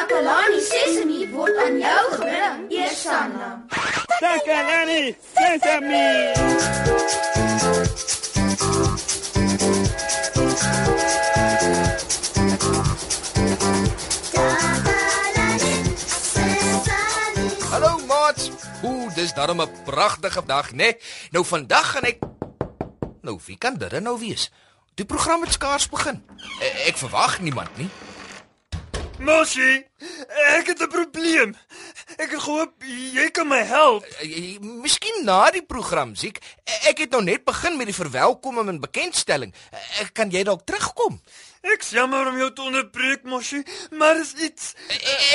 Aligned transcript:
Takalani 0.00 0.60
Sesemi 0.64 1.28
word 1.28 1.56
aan 1.60 1.76
jou 1.76 2.04
gebring, 2.12 2.60
Eersanna. 2.72 3.48
Takalani 4.20 5.12
Sesame. 5.36 6.32
Hallo 17.68 17.98
maats. 18.06 18.50
Ooh, 18.82 19.14
dis 19.14 19.34
darem 19.34 19.60
'n 19.60 19.68
pragtige 19.84 20.42
dag, 20.46 20.72
né? 20.72 20.76
Nee? 20.76 20.96
Nou 21.30 21.44
vandag 21.44 21.90
gaan 21.90 22.02
ek 22.02 22.18
Nou, 23.20 23.38
wie 23.44 23.58
kan 23.58 23.76
dit 23.76 24.00
nou 24.00 24.18
wees? 24.18 24.50
Die 24.94 25.04
program 25.04 25.42
het 25.42 25.52
skaars 25.52 25.88
begin. 25.88 26.24
E 26.60 26.88
ek 26.88 26.96
verwag 26.96 27.40
niemand 27.40 27.76
nie. 27.76 27.90
Moshi, 29.20 29.84
ek 30.56 30.66
het 30.72 30.80
'n 30.80 30.88
probleem. 30.88 31.56
Ek 32.16 32.30
het 32.30 32.40
gehoop 32.40 32.72
jy 33.12 33.30
kan 33.30 33.48
my 33.48 33.62
help. 33.62 34.04
E 34.20 34.58
Miskien 34.60 35.24
na 35.24 35.50
die 35.50 35.62
program, 35.62 36.14
Ziek. 36.14 36.38
E 36.64 36.88
ek 36.88 36.98
het 36.98 37.10
nou 37.10 37.22
net 37.22 37.44
begin 37.44 37.76
met 37.76 37.86
die 37.86 37.94
verwelkoming 37.94 38.68
en 38.68 38.80
bekendstelling. 38.80 39.54
E 40.00 40.04
kan 40.12 40.30
jy 40.30 40.42
dalk 40.42 40.64
terugkom? 40.64 41.20
Ek 41.60 41.82
jammer 41.82 42.26
om 42.26 42.38
jou 42.38 42.52
te 42.52 42.62
onderbreek, 42.62 43.22
Moshi, 43.22 43.62
maar 43.90 44.16
is 44.16 44.32
iets 44.32 44.74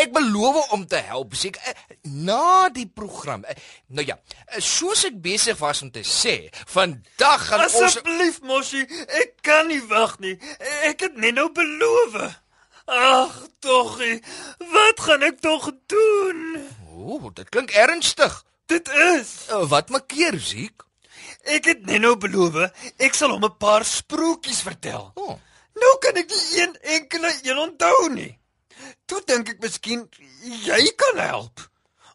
ek 0.02 0.12
beloof 0.12 0.72
om 0.72 0.88
te 0.88 0.98
help, 0.98 1.36
Ziek. 1.36 1.60
Na 2.02 2.70
die 2.70 2.88
program. 2.88 3.46
Nou 3.88 4.06
ja, 4.06 4.18
soos 4.58 5.06
ek 5.06 5.22
besig 5.22 5.58
was 5.58 5.82
om 5.82 5.92
te 5.92 6.02
sê, 6.02 6.50
vandag 6.66 7.48
gaan 7.48 7.62
ons 7.62 7.82
Asseblief, 7.82 8.42
Moshi, 8.42 8.82
ek 9.08 9.38
kan 9.42 9.68
nie 9.68 9.82
wag 9.88 10.18
nie. 10.20 10.40
Ek 10.82 11.00
het 11.00 11.16
net 11.16 11.34
nou 11.34 11.52
beloof. 11.52 12.42
Ag, 12.86 13.48
toggie, 13.60 14.22
wat 14.58 15.00
gaan 15.00 15.24
ek 15.26 15.40
tog 15.42 15.72
doen? 15.90 16.42
Ooh, 16.94 17.32
dit 17.34 17.50
klink 17.50 17.72
ernstig. 17.74 18.44
Dit 18.70 18.90
is. 18.90 19.32
Uh, 19.50 19.64
wat 19.70 19.90
maak 19.90 20.08
keer, 20.14 20.38
Ziek? 20.40 20.86
Ek 21.46 21.66
het 21.66 21.86
net 21.86 22.02
nou 22.02 22.16
beloof 22.18 22.58
ek 22.98 23.14
sal 23.18 23.34
hom 23.34 23.46
'n 23.46 23.58
paar 23.58 23.86
sprokies 23.86 24.62
vertel. 24.66 25.12
Oh. 25.16 25.38
Nou 25.74 25.94
kan 26.02 26.18
ek 26.18 26.30
nie 26.30 26.62
een 26.62 26.78
enkele 26.82 27.32
een 27.44 27.58
onthou 27.58 28.10
nie. 28.14 28.38
Toe 29.06 29.22
dink 29.26 29.50
ek 29.50 29.62
miskien 29.62 30.10
jy 30.66 30.82
kan 30.98 31.18
help. 31.22 31.62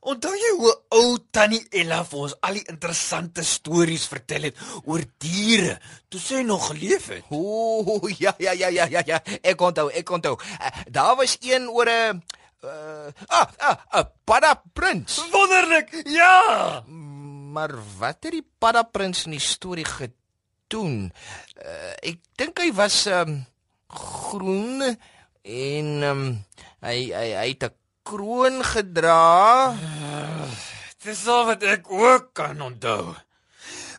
Onthou 0.00 0.32
jy 0.32 0.50
hoe 0.56 0.70
ou 0.96 1.16
tannie 1.28 1.60
Ella 1.76 1.98
vir 2.08 2.20
ons 2.24 2.34
al 2.46 2.56
die 2.56 2.64
interessante 2.72 3.42
stories 3.44 4.06
vertel 4.08 4.46
het 4.48 4.60
oor 4.88 5.02
diere 5.20 5.74
toe 6.08 6.20
sy 6.22 6.40
nog 6.46 6.70
geleef 6.70 7.10
het? 7.12 7.26
Ooh, 7.36 8.08
ja 8.16 8.32
ja 8.40 8.54
ja 8.56 8.70
ja 8.72 8.86
ja 8.88 9.02
ja. 9.04 9.18
Ek 9.44 9.60
onthou, 9.60 9.90
ek 9.92 10.08
onthou. 10.08 10.38
Uh, 10.56 10.70
daar 10.88 11.18
was 11.20 11.36
een 11.44 11.68
oor 11.68 11.90
'n 11.90 12.22
uh, 12.64 13.12
ah, 13.28 13.48
ah, 13.58 13.76
'n 14.00 14.08
padda 14.24 14.62
prins. 14.72 15.20
Wonderlik. 15.32 15.92
Ja. 16.08 16.80
Maar 17.52 17.76
wat 17.98 18.24
het 18.24 18.32
die 18.32 18.46
padda 18.58 18.82
prins 18.82 19.24
in 19.24 19.36
die 19.36 19.44
storie 19.44 19.84
gedoen? 19.84 21.12
Uh, 21.60 21.92
ek 22.00 22.24
dink 22.40 22.58
hy 22.58 22.72
was 22.72 23.04
um, 23.06 23.44
groen 23.86 24.96
en 25.42 25.86
um, 26.08 26.24
hy 26.80 27.12
hy 27.12 27.28
hy 27.36 27.48
het 27.52 27.68
'n 27.68 27.79
kroon 28.10 28.64
gedra. 28.64 29.74
Dis 31.04 31.26
al 31.30 31.44
wat 31.50 31.62
ek 31.62 31.90
ook 31.90 32.32
kan 32.36 32.60
onthou. 32.60 33.14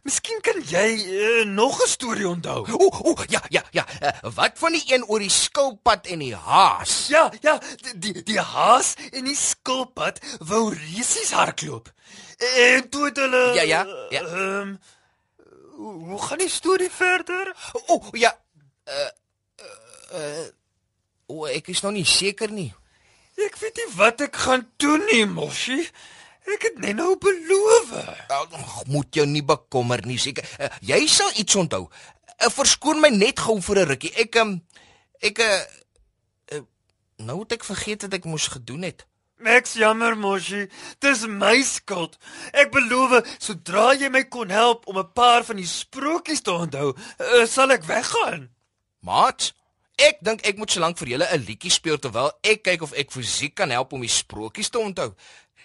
Miskien 0.02 0.42
kan 0.42 0.58
jy 0.66 0.88
uh, 0.98 1.44
nog 1.46 1.78
'n 1.84 1.88
storie 1.88 2.28
onthou. 2.28 2.66
O, 2.74 2.90
o, 3.10 3.16
ja, 3.30 3.42
ja, 3.50 3.64
ja. 3.72 3.86
Uh, 4.02 4.34
wat 4.34 4.58
van 4.58 4.74
die 4.74 4.84
een 4.94 5.06
oor 5.06 5.22
die 5.22 5.30
skilpad 5.30 6.08
en 6.08 6.20
die 6.20 6.36
haas? 6.36 7.08
Ja, 7.08 7.32
ja, 7.42 7.60
die 7.96 8.24
die, 8.24 8.40
haas 8.40 8.94
en 9.12 9.30
die 9.30 9.38
skilpad 9.38 10.20
wou 10.40 10.74
resies 10.74 11.32
hardloop. 11.32 11.94
En 12.38 12.90
toe 12.90 13.06
het 13.06 13.18
hulle 13.18 13.54
Ja, 13.54 13.62
ja. 13.62 13.86
ja. 14.10 14.22
Ehm 14.22 14.76
um, 14.76 14.80
hoe 16.10 16.22
gaan 16.22 16.38
die 16.38 16.50
storie 16.50 16.92
verder? 16.92 17.56
O, 17.88 18.02
ja. 18.12 18.34
Uh 18.86 19.10
uh, 19.62 20.20
uh 20.20 20.48
o, 21.26 21.46
ek 21.46 21.68
is 21.68 21.82
nog 21.82 21.92
nie 21.92 22.06
seker 22.06 22.52
nie. 22.52 22.74
Ek 23.40 23.56
weet 23.62 23.78
nie 23.80 23.92
wat 23.96 24.22
ek 24.22 24.36
gaan 24.36 24.66
doen 24.82 25.06
nie, 25.12 25.26
Moshi. 25.26 25.80
Ek 26.52 26.66
het 26.68 26.80
net 26.82 26.98
nou 26.98 27.14
beloof. 27.22 27.92
Ag, 28.28 28.82
moet 28.90 29.16
jou 29.16 29.26
nie 29.30 29.44
bekommer 29.46 30.02
nie, 30.06 30.18
seker. 30.20 30.48
Uh, 30.60 30.72
jy 30.84 31.06
sal 31.08 31.30
iets 31.40 31.56
onthou. 31.56 31.86
Uh, 32.42 32.50
verskoon 32.52 33.00
my 33.02 33.12
net 33.14 33.40
gou 33.40 33.60
vir 33.62 33.84
'n 33.84 33.88
rukkie. 33.94 34.12
Ek 34.18 34.36
um, 34.42 34.58
ek 35.22 35.40
uh, 35.40 35.62
uh 36.58 36.64
nou 37.22 37.40
het 37.44 37.54
ek 37.60 37.64
vergeet 37.64 38.04
wat 38.04 38.18
ek 38.20 38.26
moes 38.26 38.48
gedoen 38.48 38.84
het. 38.90 39.06
Ek's 39.42 39.74
jammer, 39.74 40.18
Moshi. 40.18 40.68
Dis 41.00 41.26
my 41.26 41.62
skuld. 41.66 42.18
Ek 42.54 42.72
beloof, 42.74 43.26
sodra 43.42 43.94
jy 43.94 44.10
my 44.10 44.24
kon 44.24 44.50
help 44.50 44.86
om 44.88 44.98
'n 44.98 45.14
paar 45.14 45.44
van 45.44 45.56
die 45.58 45.66
sprokies 45.66 46.42
te 46.42 46.52
onthou, 46.52 46.94
sal 47.46 47.72
ek 47.72 47.84
weggaan. 47.86 48.50
Maat, 49.02 49.54
ek 50.08 50.22
dink 50.26 50.46
ek 50.48 50.58
moet 50.58 50.72
solank 50.72 50.98
vir 50.98 51.14
julle 51.14 51.28
'n 51.32 51.46
liedjie 51.46 51.72
speel 51.72 52.00
terwyl 52.00 52.32
ek 52.44 52.64
kyk 52.64 52.82
of 52.82 52.94
ek 52.94 53.12
fisiek 53.12 53.56
kan 53.56 53.70
help 53.70 53.94
om 53.94 54.02
die 54.02 54.10
sprokies 54.10 54.70
te 54.70 54.80
onthou. 54.80 55.14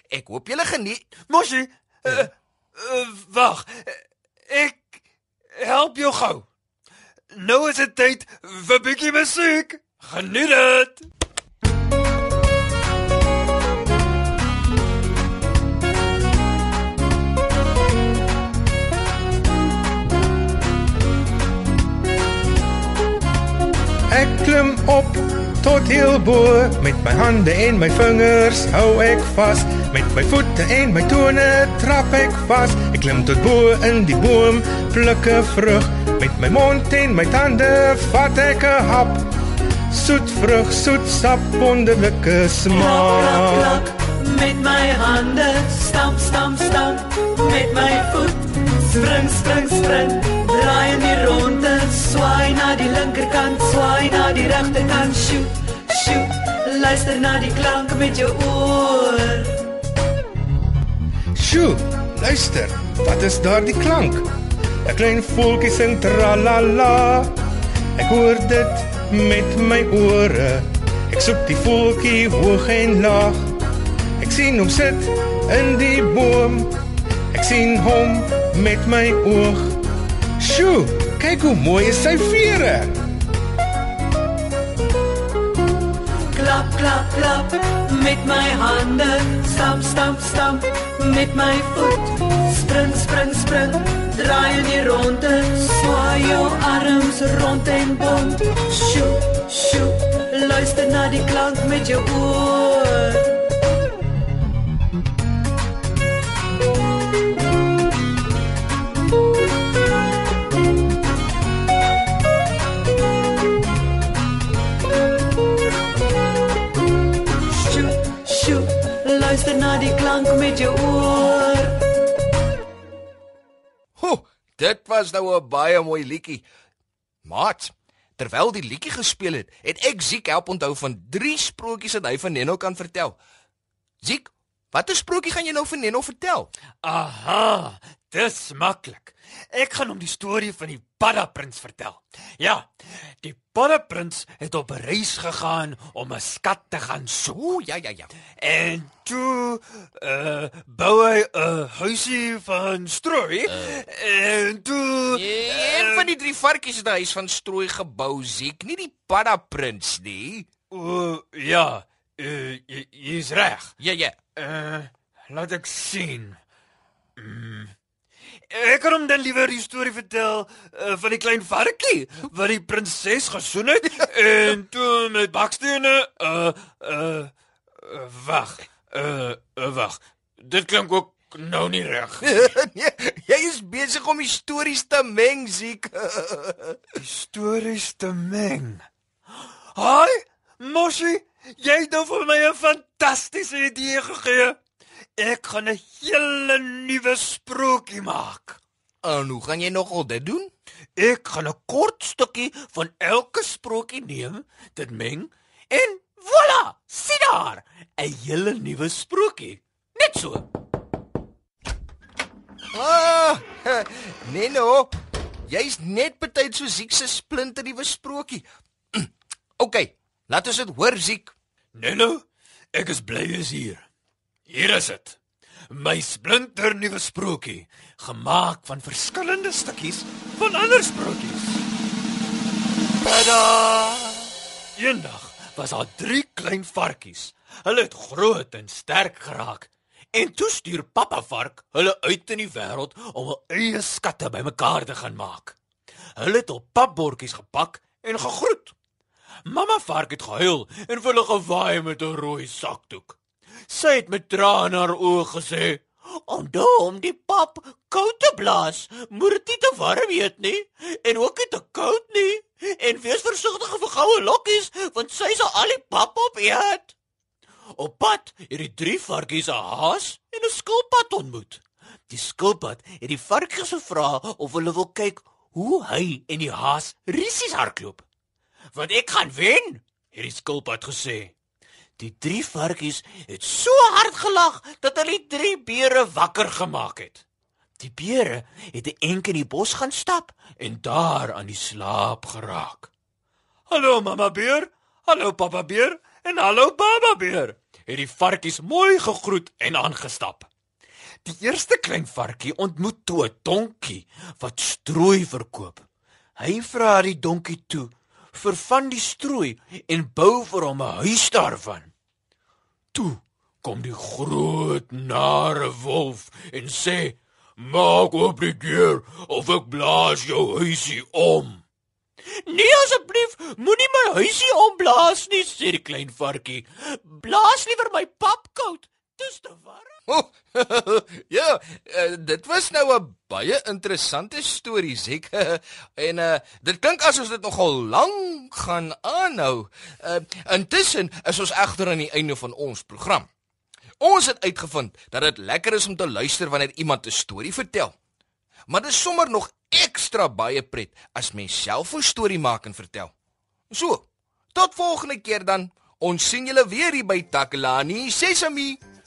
Ek 0.09 0.27
hoop 0.27 0.47
julle 0.47 0.65
geniet. 0.65 1.03
Moshi, 1.27 1.67
uh, 2.03 2.27
uh, 2.93 3.07
wag. 3.27 3.65
Ek 4.47 5.01
help 5.65 5.97
jou 5.97 6.13
gou. 6.13 6.43
Nou 7.35 7.69
is 7.69 7.75
dit 7.75 7.95
tyd 7.95 8.25
vir 8.41 8.79
'n 8.79 8.83
bietjie 8.83 9.11
musiek. 9.11 9.79
Geniet 9.97 10.49
dit. 10.49 11.16
Tot 25.67 25.87
heel 25.91 26.15
bo 26.23 26.39
met 26.81 26.95
my 27.03 27.11
hande 27.11 27.51
en 27.51 27.79
my 27.81 27.89
vingers 27.97 28.63
hou 28.71 29.01
ek 29.03 29.19
vas. 29.35 29.63
Met 29.91 30.07
my 30.15 30.23
voete 30.31 30.63
en 30.71 30.93
my 30.95 31.03
tone 31.11 31.47
trap 31.81 32.13
ek 32.15 32.35
vas. 32.47 32.71
Ek 32.95 33.01
klim 33.03 33.23
tot 33.27 33.41
bo 33.43 33.73
in 33.87 34.05
die 34.07 34.15
boom 34.23 34.61
pluk 34.95 35.27
'n 35.27 35.43
vrug. 35.55 35.89
Met 36.21 36.39
my 36.43 36.49
mond 36.57 36.93
en 37.01 37.15
my 37.19 37.27
tande 37.35 37.71
vat 38.13 38.39
ek 38.45 38.63
'n 38.63 38.87
hap. 38.91 39.11
Soet 40.03 40.27
vrug 40.39 40.71
soet 40.71 41.05
sap 41.19 41.41
wonderlike 41.59 42.37
smaak. 42.47 43.91
Met 44.39 44.57
my 44.69 44.85
hande 45.03 45.51
stamp 45.83 46.17
stamp 46.19 46.57
stamp. 46.67 46.97
Met 47.51 47.69
my 47.79 47.93
voet 48.11 48.39
spring 48.91 49.27
spring 49.39 49.67
spring. 49.79 50.11
Draai 50.47 50.87
in 50.95 50.99
die 51.07 51.19
ronde 51.27 51.75
na 54.11 54.31
die 54.35 54.47
regterkant 54.47 55.15
shoot 55.15 55.61
shoot 56.03 56.75
luister 56.81 57.19
na 57.19 57.37
die 57.43 57.53
klank 57.59 57.93
met 57.99 58.17
jou 58.19 58.31
oor 58.47 59.21
Sjoe, 61.47 61.75
luister, 62.19 62.67
wat 63.07 63.21
is 63.23 63.37
daardie 63.41 63.77
klank? 63.79 64.17
'n 64.87 64.95
Klein 64.99 65.21
voeltjie 65.23 65.71
sing 65.71 65.99
tralala. 66.03 67.23
Ek 67.99 68.07
hoor 68.11 68.39
dit 68.51 68.73
met 69.11 69.55
my 69.69 69.79
ore. 69.95 70.51
Ek 71.11 71.19
soek 71.23 71.39
die 71.47 71.57
voeltjie 71.63 72.27
hoog 72.31 72.67
en 72.71 72.99
laag. 73.03 73.39
Ek 74.23 74.31
sien 74.31 74.59
hom 74.59 74.69
sit 74.69 75.09
in 75.55 75.75
die 75.79 76.03
boom. 76.15 76.59
Ek 77.31 77.43
sien 77.47 77.75
hom 77.87 78.19
met 78.63 78.83
my 78.91 79.07
oog. 79.23 79.59
Sjoe, 80.43 80.85
kyk 81.23 81.47
hoe 81.47 81.55
mooi 81.55 81.87
is 81.91 81.99
sy 82.03 82.17
vere. 82.29 82.79
Klap 86.57 86.77
klap 86.77 87.05
klap. 87.13 87.51
Met 88.03 88.25
my 88.25 88.49
hande 88.61 89.11
stamp 89.43 89.83
stamp 89.83 90.19
stamp. 90.19 90.63
Met 91.15 91.35
my 91.35 91.55
voet 91.73 92.05
spring 92.55 92.93
spring 92.93 93.33
spring. 93.33 93.71
Draai 94.17 94.57
in 94.57 94.65
die 94.65 94.81
ronde 94.89 95.33
swaai 95.67 96.21
jou 96.25 96.45
arms 96.73 97.21
rond 97.39 97.67
en 97.67 97.97
bond 98.01 98.45
sjoe 98.81 99.13
sjoe 99.47 99.93
luister 100.49 100.89
na 100.89 101.07
die 101.13 101.23
klank 101.29 101.65
met 101.69 101.87
jou 101.87 102.01
oor 102.17 103.36
was 124.97 125.11
nou 125.15 125.35
'n 125.37 125.49
baie 125.49 125.81
mooi 125.81 126.03
liedjie. 126.05 126.43
Maat, 127.21 127.71
Terwyl 128.17 128.49
die 128.51 128.65
liedjie 128.65 128.91
gespeel 128.91 129.35
het, 129.37 129.51
het 129.61 129.83
ek 129.85 130.01
Ziek 130.01 130.29
help 130.33 130.49
onthou 130.49 130.71
van 130.79 130.95
drie 131.13 131.35
sprokies 131.37 131.93
wat 131.99 132.07
hy 132.09 132.15
van 132.17 132.33
Neno 132.33 132.55
kan 132.57 132.73
vertel. 132.75 133.13
Ziek, 134.01 134.31
watter 134.73 134.97
sprokie 134.97 135.31
gaan 135.33 135.45
jy 135.45 135.53
nou 135.53 135.65
vir 135.69 135.77
Neno 135.83 136.01
vertel? 136.01 136.47
Aha, 136.81 137.77
dis 138.09 138.51
maklik. 138.55 139.13
Ek 139.51 139.73
gaan 139.73 139.89
hom 139.91 139.99
die 139.99 140.07
storie 140.07 140.53
van 140.55 140.69
die 140.71 140.79
paddaprins 140.97 141.59
vertel. 141.59 141.93
Ja, 142.39 142.69
die 143.21 143.33
paddaprins 143.53 144.25
het 144.39 144.55
op 144.55 144.71
'n 144.71 144.81
reis 144.85 145.17
gegaan 145.17 145.75
om 145.93 146.13
'n 146.13 146.19
skat 146.21 146.61
te 146.69 146.79
gaan 146.79 147.07
soek. 147.07 147.37
Ooh, 147.37 147.61
ja 147.65 147.75
ja 147.75 147.89
ja. 147.89 148.07
En 148.39 148.91
toe 149.03 149.59
uh 150.01 150.47
bou 150.65 151.03
hy 151.03 151.23
'n 151.33 151.67
huisie 151.67 152.39
van 152.39 152.87
strooi. 152.87 153.43
Uh, 153.43 154.47
en 154.47 154.61
toe 154.61 155.19
Een 155.19 155.95
van 155.95 156.05
die 156.05 156.15
drie 156.15 156.35
varkies 156.35 156.77
het 156.77 156.85
'n 156.87 156.89
huis 156.89 157.11
van 157.11 157.27
strooi 157.27 157.67
gebou, 157.67 158.23
Ziek, 158.23 158.63
nie 158.63 158.75
die 158.75 158.93
padda 159.05 159.35
prins 159.37 159.99
nie. 159.99 160.47
uh, 160.69 161.17
ja, 161.31 161.85
uh, 162.15 162.53
jy 162.67 162.87
is 163.17 163.29
reg. 163.31 163.73
Ja 163.77 163.91
ja. 163.91 164.13
Uh, 164.35 164.85
laat 165.27 165.51
ek 165.51 165.65
sien. 165.65 166.35
Mm. 167.15 167.67
Ek 168.47 168.79
kan 168.79 168.93
hom 168.95 169.07
dan 169.09 169.19
liewer 169.19 169.49
die 169.51 169.59
storie 169.59 169.91
vertel 169.91 170.45
uh, 170.45 170.93
van 170.95 171.11
die 171.11 171.19
klein 171.19 171.41
varkie 171.43 172.05
wat 172.31 172.47
die 172.47 172.61
prinses 172.63 173.27
gesoen 173.33 173.67
het 173.73 173.89
en 174.23 174.63
toe 174.71 175.09
met 175.11 175.33
bakstene 175.35 175.95
uh 176.23 176.53
uh 176.79 177.25
uh, 177.27 178.05
wag. 178.25 178.55
Uh, 178.95 179.35
uh 179.59 179.71
wag. 179.75 179.99
Dit 180.35 180.65
klink 180.65 180.91
ook 180.91 181.11
nou 181.35 181.67
nie 181.69 181.83
reg. 181.83 182.21
nee, 182.77 182.91
jy 183.27 183.39
is 183.49 183.59
besig 183.67 184.07
om 184.07 184.23
die 184.23 184.31
stories 184.31 184.85
te 184.87 185.03
meng, 185.03 185.43
Ziek. 185.51 185.89
Die 186.95 187.03
stories 187.03 187.93
te 187.99 188.13
meng. 188.15 188.77
Haai, 189.75 190.23
Moshi, 190.71 191.17
jy 191.59 191.81
het 191.83 191.91
nou 191.91 192.05
vir 192.07 192.23
my 192.31 192.39
'n 192.47 192.55
fantastiese 192.55 193.59
idee 193.67 194.01
gegee. 194.01 194.55
Ek 195.17 195.47
gaan 195.49 195.65
'n 195.69 195.79
hele 195.99 196.57
nuwe 196.61 197.15
sprokie 197.17 198.01
maak. 198.01 198.61
en 199.01 199.29
hoe 199.29 199.41
gaan 199.43 199.61
jy 199.61 199.69
nogal 199.69 200.05
dit 200.05 200.25
doen? 200.25 200.51
Ek 200.93 201.27
gaan 201.27 201.47
'n 201.47 201.61
kort 201.65 202.03
stukkie 202.03 202.53
van 202.75 202.89
elke 202.97 203.43
sprokie 203.43 204.05
neem, 204.05 204.45
dit 204.73 204.89
meng 204.91 205.31
en 205.69 205.99
voilà, 206.21 206.75
sien 206.85 207.17
daar, 207.31 207.63
'n 207.97 208.13
hele 208.25 208.53
nuwe 208.53 208.89
sprokie. 208.89 209.61
Net 209.99 210.13
so. 210.19 210.49
Ah, 212.75 213.39
Neno, 214.33 214.89
jy's 215.47 215.79
net 215.79 216.19
betyds 216.19 216.57
so 216.57 216.65
Ziek 216.67 216.91
se 216.91 217.07
splinter 217.07 217.63
nuwe 217.63 217.83
sprokie. 217.83 218.45
OK, 219.63 219.95
laat 220.27 220.47
ons 220.47 220.57
dit 220.57 220.75
hoor, 220.75 220.97
Ziek. 220.97 221.33
Nello, 221.71 222.21
ek 222.71 222.89
is 222.89 223.01
bly 223.01 223.25
jy's 223.25 223.49
hier. 223.49 223.86
Hier 224.47 224.71
is 224.77 224.85
dit. 224.87 225.09
My 225.75 225.99
splinter 225.99 226.71
nuwe 226.79 227.01
sprokie, 227.03 227.65
gemaak 227.99 228.61
van 228.69 228.79
verskillende 228.79 229.51
stukkies 229.51 230.05
van 230.39 230.55
ander 230.55 230.83
sprokies. 230.87 231.47
Tada! 233.03 233.41
Eendag 234.79 235.25
was 235.57 235.75
daar 235.75 235.89
drie 235.99 236.23
klein 236.39 236.63
varkies. 236.63 237.33
Hulle 237.67 237.83
het 237.89 237.99
groot 238.07 238.55
en 238.55 238.71
sterk 238.71 239.19
geraak. 239.27 239.67
En 240.15 240.31
toe 240.31 240.49
stuur 240.49 240.85
pappa 240.95 241.19
vark 241.27 241.65
hulle 241.75 241.97
uit 242.07 242.31
in 242.31 242.45
die 242.45 242.49
wêreld 242.55 242.95
om 243.11 243.33
hul 243.33 243.43
eie 243.51 243.83
skatte 243.83 244.31
bymekaar 244.31 244.87
te 244.87 244.95
gaan 244.95 245.19
maak. 245.19 245.57
Hulle 246.23 246.39
het 246.39 246.55
op 246.55 246.71
papbordjies 246.71 247.35
gepak 247.41 247.81
en 248.01 248.15
gegroet. 248.15 248.71
Mamma 249.43 249.81
vark 249.83 250.15
het 250.15 250.23
gehuil 250.23 250.69
en 250.87 250.95
vir 251.01 251.11
hulle 251.11 251.29
gewaai 251.35 251.81
met 251.83 252.01
'n 252.01 252.15
rooi 252.15 252.47
sakdoek. 252.47 253.19
Sy 253.65 253.95
het 253.99 254.09
met 254.09 254.29
trane 254.29 254.67
in 254.69 254.77
haar 254.77 254.93
oë 254.95 255.23
gesê: 255.33 255.79
"Onthou 256.25 256.73
om 256.85 256.99
die 256.99 257.13
pap 257.13 257.59
koud 257.89 258.19
te 258.19 258.31
blaas. 258.35 258.87
Moet 259.09 259.45
dit 259.45 259.59
te 259.59 259.71
warm 259.77 260.09
eet 260.09 260.37
nie 260.37 260.59
en 261.03 261.17
ook 261.17 261.37
nie 261.37 261.49
te 261.49 261.63
koud 261.71 262.05
nie. 262.13 262.41
En 262.77 263.01
wees 263.01 263.21
versigtig 263.21 263.79
vir 263.79 263.89
goue 263.89 264.21
lokkies, 264.21 264.71
want 264.93 265.11
sy 265.11 265.33
sal 265.35 265.51
al 265.53 265.73
die 265.75 265.83
pap 265.89 266.17
opeet." 266.17 266.95
Op 267.75 267.97
pad 267.97 268.33
het 268.37 268.59
die 268.59 268.73
drie 268.73 268.99
varkies 269.01 269.47
'n 269.47 269.63
haas 269.71 270.19
en 270.29 270.41
'n 270.43 270.49
skilpad 270.49 271.13
ontmoet. 271.13 271.59
Die 272.07 272.19
skilpad 272.19 272.79
het 272.99 273.09
die 273.09 273.19
varkies 273.19 273.69
gevra 273.69 274.17
of 274.37 274.53
hulle 274.53 274.73
wil 274.73 274.91
kyk 274.95 275.19
hoe 275.51 275.83
hy 275.83 276.23
en 276.27 276.39
die 276.39 276.51
haas 276.51 276.93
rissies 277.05 277.53
hardloop. 277.53 278.01
"Want 278.73 278.91
ek 278.91 279.09
gaan 279.09 279.31
wen," 279.33 279.83
het 280.09 280.23
die 280.23 280.31
skilpad 280.31 280.83
gesê. 280.83 281.36
Die 281.97 282.13
drie 282.21 282.43
varkies 282.45 283.01
het 283.25 283.43
so 283.43 283.73
hard 283.95 284.17
gelag 284.21 284.59
dat 284.85 284.99
hulle 285.01 285.15
die 285.15 285.27
drie 285.31 285.55
beere 285.65 286.05
wakker 286.13 286.49
gemaak 286.59 287.01
het. 287.01 287.23
Die 287.81 287.89
beere 287.89 288.43
het 288.73 288.87
'n 288.87 288.97
enk 288.99 289.27
in 289.27 289.37
die 289.41 289.45
bos 289.45 289.73
gaan 289.73 289.91
stap 289.91 290.31
en 290.57 290.81
daar 290.81 291.33
aan 291.33 291.45
die 291.45 291.55
slaap 291.55 292.25
geraak. 292.25 292.91
"Hallo 293.63 294.01
mamma 294.01 294.29
beer, 294.31 294.69
hallo 295.05 295.31
pappa 295.31 295.63
beer 295.63 295.99
en 296.21 296.37
hallo 296.37 296.75
baba 296.75 297.15
beer," 297.17 297.57
het 297.85 297.97
die 297.97 298.09
varkies 298.09 298.61
mooi 298.61 298.99
gegroet 298.99 299.51
en 299.57 299.75
aangestap. 299.75 300.47
Die 301.23 301.35
eerste 301.39 301.77
klein 301.77 302.07
varkie 302.07 302.55
ontmoet 302.55 303.05
toe 303.05 303.25
'n 303.25 303.35
donkie 303.41 304.07
wat 304.39 304.59
strooi 304.59 305.25
verkoop. 305.25 305.85
Hy 306.33 306.61
vra 306.61 307.01
die 307.01 307.19
donkie 307.19 307.63
toe 307.67 307.89
vir 308.33 308.55
van 308.55 308.89
die 308.89 308.99
strooi 308.99 309.59
en 309.87 310.11
bou 310.13 310.45
vir 310.45 310.65
hom 310.67 310.81
'n 310.81 310.97
huis 311.03 311.29
daarvan. 311.29 311.93
Toe 312.91 313.21
kom 313.61 313.81
die 313.81 313.93
groot 313.93 314.91
nare 314.91 315.71
wolf 315.83 316.29
en 316.51 316.67
sê: 316.69 317.17
"Maak 317.55 318.13
oop 318.13 318.39
die 318.39 318.57
deur 318.57 319.03
of 319.27 319.49
ek 319.49 319.69
blaas 319.69 320.25
jou 320.25 320.59
huisie 320.59 321.03
om." 321.11 321.63
"Nee 322.45 322.75
asseblief, 322.83 323.31
moenie 323.57 323.91
my 323.93 324.13
huisie 324.13 324.53
omblaas 324.55 325.27
nie," 325.27 325.43
sê 325.43 325.71
die 325.71 325.85
klein 325.89 326.09
varkie. 326.09 326.65
"Blaas 327.03 327.65
liewer 327.65 327.89
my 327.93 328.05
pap 328.05 328.47
koud. 328.53 328.87
Dis 329.17 329.39
te 329.41 329.53
warm." 329.63 329.87
Oh, 330.07 330.23
ja, 331.37 331.61
uh, 331.83 332.15
dit 332.19 332.45
was 332.45 332.69
nou 332.71 332.85
'n 332.95 333.15
baie 333.27 333.59
interessante 333.63 334.41
storie, 334.41 334.95
Ziek. 334.95 335.27
en 336.07 336.17
uh 336.17 336.39
dit 336.61 336.79
klink 336.79 337.01
asof 337.01 337.27
dit 337.27 337.41
nogal 337.41 337.73
lank 337.91 338.55
gaan 338.55 338.95
aanhou. 339.01 339.67
Uh 340.03 340.19
intussen 340.55 341.11
is 341.23 341.39
ons 341.39 341.51
egter 341.51 341.89
aan 341.89 342.05
die 342.05 342.11
einde 342.11 342.35
van 342.35 342.53
ons 342.53 342.83
program. 342.83 343.27
Ons 343.97 344.25
het 344.25 344.39
uitgevind 344.39 344.97
dat 345.09 345.21
dit 345.21 345.37
lekker 345.37 345.73
is 345.73 345.87
om 345.87 345.95
te 345.95 346.09
luister 346.09 346.49
wanneer 346.49 346.71
iemand 346.75 347.05
'n 347.05 347.11
storie 347.11 347.53
vertel. 347.53 347.93
Maar 348.65 348.81
dit 348.81 348.91
is 348.91 349.01
sommer 349.01 349.29
nog 349.29 349.51
ekstra 349.69 350.29
baie 350.29 350.61
pret 350.63 350.91
as 351.11 351.31
mens 351.31 351.61
self 351.61 351.93
'n 351.93 352.01
storie 352.01 352.39
maak 352.39 352.65
en 352.65 352.73
vertel. 352.73 353.11
So, 353.71 354.07
tot 354.51 354.75
volgende 354.75 355.19
keer 355.19 355.45
dan. 355.45 355.71
Ons 355.99 356.29
sien 356.29 356.45
julle 356.45 356.67
weer 356.67 356.93
hier 356.93 357.05
by 357.05 357.23
Takalani 357.29 358.11
Sesami. 358.11 358.77